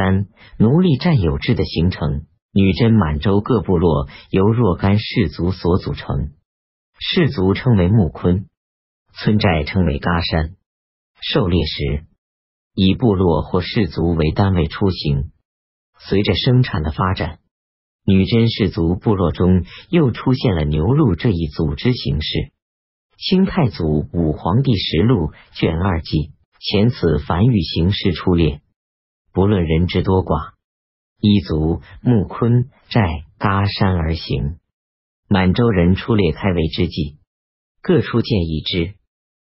[0.00, 2.22] 三、奴隶占有制的形成。
[2.52, 6.32] 女真满洲各部落由若干氏族所组成，
[6.98, 8.46] 氏族称为木坤，
[9.12, 10.56] 村寨称为嘎山。
[11.20, 12.06] 狩猎时，
[12.74, 15.32] 以部落或氏族为单位出行。
[15.98, 17.40] 随着生产的发展，
[18.06, 22.52] 女真氏族部落中又出现了牛鹿这一组织形式。
[23.18, 28.62] 清太祖武皇帝实录卷二记，前此繁育形式出列，
[29.32, 30.54] 不论人之多寡。
[31.20, 34.58] 一族木坤寨嘎山而行，
[35.28, 37.18] 满洲人出列开围之际，
[37.82, 38.94] 各出见一支，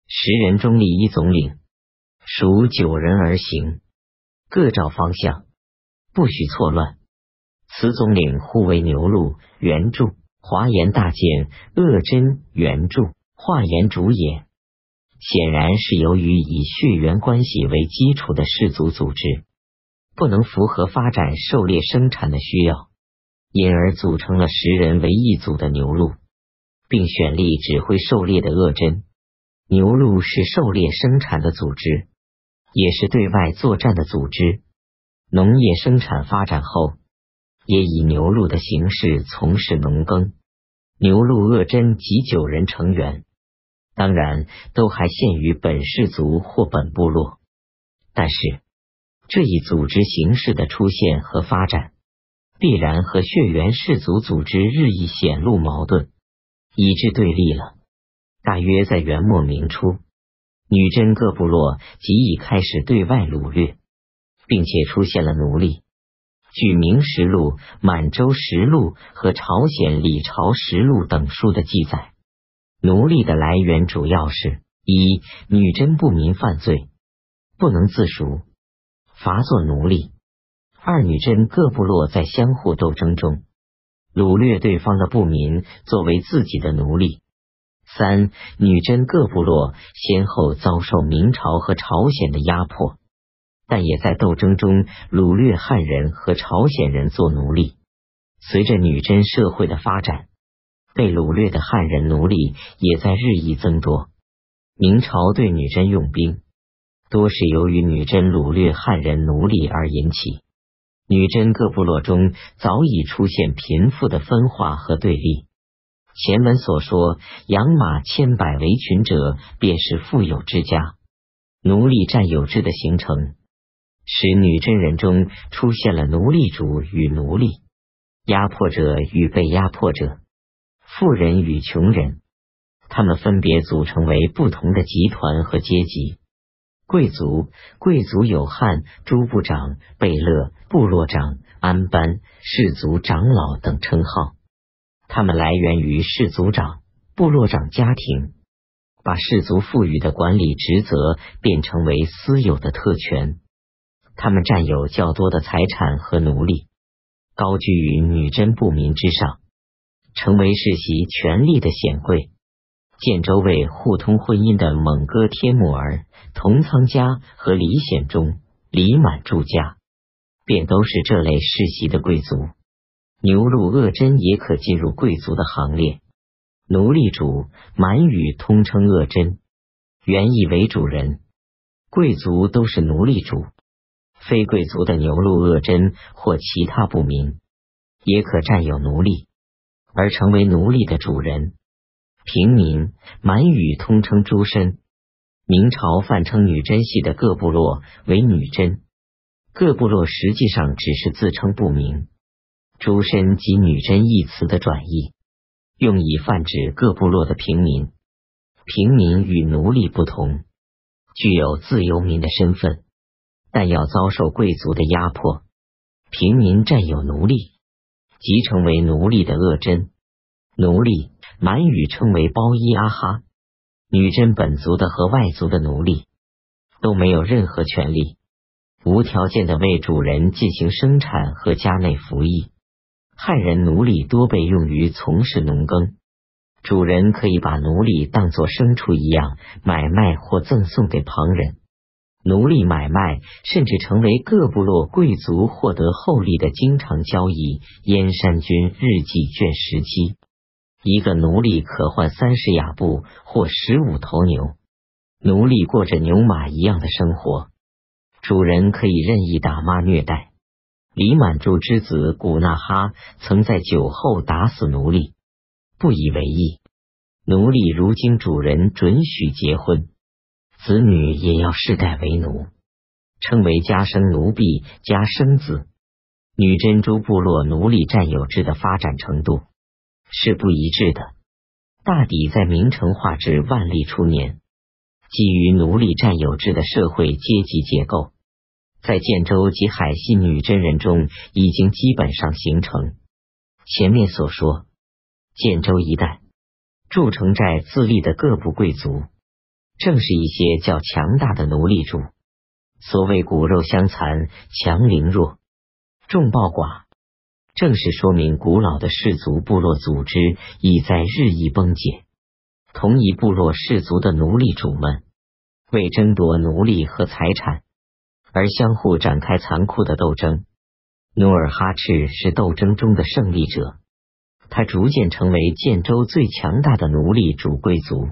[0.08, 1.58] 十人中立一总领，
[2.24, 3.82] 属九人而行，
[4.48, 5.46] 各照方向，
[6.14, 6.98] 不许错乱。
[7.68, 10.06] 此总领互为牛鹿原著
[10.40, 13.02] 华严大剑恶真原著
[13.34, 14.46] 化言主也，
[15.20, 19.44] 显然是由于以血缘关系为基础的氏族组织。
[20.16, 22.88] 不能符合发展狩猎生产的需要，
[23.52, 26.14] 因而组成了十人为一组的牛鹿，
[26.88, 29.04] 并选立指挥狩猎的恶真。
[29.68, 32.08] 牛鹿是狩猎生产的组织，
[32.72, 34.62] 也是对外作战的组织。
[35.32, 36.94] 农业生产发展后，
[37.66, 40.34] 也以牛鹿的形式从事农耕。
[40.98, 43.26] 牛鹿恶真及九人成员，
[43.96, 47.40] 当然都还限于本氏族或本部落，
[48.14, 48.65] 但是。
[49.28, 51.92] 这一组织形式的出现和发展，
[52.60, 56.10] 必然和血缘氏族组织日益显露矛盾，
[56.76, 57.74] 以致对立了。
[58.44, 59.98] 大约在元末明初，
[60.70, 63.78] 女真各部落即已开始对外掳掠，
[64.48, 65.82] 并且出现了奴隶。
[66.54, 72.12] 据《明实录》《满洲实录》和《朝鲜李朝实录》等书的记载，
[72.82, 76.88] 奴隶的来源主要是：一、女真部民犯罪，
[77.58, 78.42] 不能自赎。
[79.16, 80.12] 罚作奴隶。
[80.80, 83.44] 二女真各部落在相互斗争中
[84.14, 87.22] 掳掠对方的部民作为自己的奴隶。
[87.98, 92.98] 三女真各部落先后遭受明朝和朝鲜的压迫，
[93.68, 97.76] 但也在斗争中掳掠汉人和朝鲜人做奴隶。
[98.40, 100.28] 随着女真社会的发展，
[100.94, 104.10] 被掳掠的汉人奴隶也在日益增多。
[104.76, 106.42] 明朝对女真用兵。
[107.10, 110.42] 多是由于女真掳掠汉人奴隶而引起。
[111.08, 115.46] 女真各部落中早已出现贫富的分化和对立。
[116.16, 120.96] 前文所说养马千百为群者，便是富有之家。
[121.62, 123.36] 奴隶占有制的形成，
[124.06, 127.48] 使女真人中出现了奴隶主与奴隶、
[128.26, 130.18] 压迫者与被压迫者、
[130.80, 132.22] 富人与穷人，
[132.88, 136.18] 他们分别组成为不同的集团和阶级。
[136.88, 144.36] 贵族，贵族有汉诸部长、贝勒、部落长、安班、氏族长老等称号。
[145.08, 146.82] 他们来源于氏族长、
[147.16, 148.34] 部落长家庭，
[149.04, 153.40] 把氏族赋予的管理职责变成为私有的特权。
[154.16, 156.68] 他们占有较多的财产和奴隶，
[157.36, 159.40] 高居于女真部民之上，
[160.14, 162.30] 成为世袭权力的显贵。
[163.00, 168.40] 建州卫互通婚姻的蒙哥帖木儿、同仓家和李显忠、
[168.72, 169.78] 李满住家，
[170.46, 172.48] 便都是这类世袭的贵族。
[173.22, 176.00] 牛鹿鄂真也可进入贵族的行列。
[176.68, 177.46] 奴隶主
[177.76, 179.40] 满语通称鄂真，
[180.06, 181.20] 原意为主人。
[181.90, 183.46] 贵族都是奴隶主，
[184.20, 187.40] 非贵族的牛鹿鄂真或其他部民，
[188.04, 189.28] 也可占有奴隶，
[189.94, 191.54] 而成为奴隶的主人。
[192.26, 192.92] 平民
[193.22, 194.80] 满语通称诸身，
[195.46, 198.82] 明朝泛称女真系的各部落为女真，
[199.54, 202.08] 各部落实际上只是自称不明。
[202.80, 205.14] 诸身及女真一词的转译，
[205.78, 207.90] 用以泛指各部落的平民。
[208.66, 210.44] 平民与奴隶不同，
[211.16, 212.84] 具有自由民的身份，
[213.52, 215.44] 但要遭受贵族的压迫。
[216.10, 217.36] 平民占有奴隶，
[218.20, 219.92] 即成为奴隶的恶真。
[220.58, 223.20] 奴隶满语称为包伊阿哈，
[223.92, 226.06] 女真本族的和外族的奴隶
[226.82, 228.16] 都没有任何权利，
[228.86, 232.52] 无条件的为主人进行生产和家内服役。
[233.18, 235.96] 汉人奴隶多被用于从事农耕，
[236.64, 241.58] 主人可以把奴隶当作牲畜一样买卖或赠送给旁人。
[242.24, 247.60] 奴隶买卖甚至成为各部落贵族获得厚利的经常交易。
[247.84, 250.16] 燕山君日记卷十七。
[250.88, 254.54] 一个奴隶可换三十亚布或十五头牛，
[255.20, 257.48] 奴隶过着牛马一样的生活，
[258.22, 260.30] 主人可以任意打骂虐待。
[260.94, 265.16] 李满柱之子古纳哈曾在酒后打死奴隶，
[265.80, 266.60] 不以为意。
[267.26, 269.88] 奴隶如今主人准许结婚，
[270.68, 272.46] 子女也要世代为奴，
[273.22, 275.66] 称为家生奴婢、家生子。
[276.38, 279.42] 女真诸部落奴隶占有制的发展程度
[280.10, 281.02] 是不一致的。
[281.84, 284.40] 大抵在明成化至万历初年，
[285.10, 288.12] 基于奴隶占有制的社会阶级结构。
[288.82, 292.96] 在建州及海西女真人中已经基本上形成。
[293.66, 294.66] 前面所说，
[295.34, 296.22] 建州一带
[296.90, 299.04] 筑城寨自立的各部贵族，
[299.78, 302.00] 正是一些较强大的奴隶主。
[302.80, 305.40] 所谓骨肉相残、强凌弱、
[306.08, 306.85] 众暴寡，
[307.56, 310.20] 正是说明古老的氏族部落组织
[310.60, 312.04] 已在日益崩解。
[312.74, 315.04] 同一部落氏族的奴隶主们
[315.72, 317.62] 为争夺奴隶和财产。
[318.34, 320.44] 而相互展开残酷的斗争。
[321.16, 323.78] 努尔哈赤是斗争中的胜利者，
[324.50, 328.10] 他逐渐成为建州最强大的奴隶主贵族。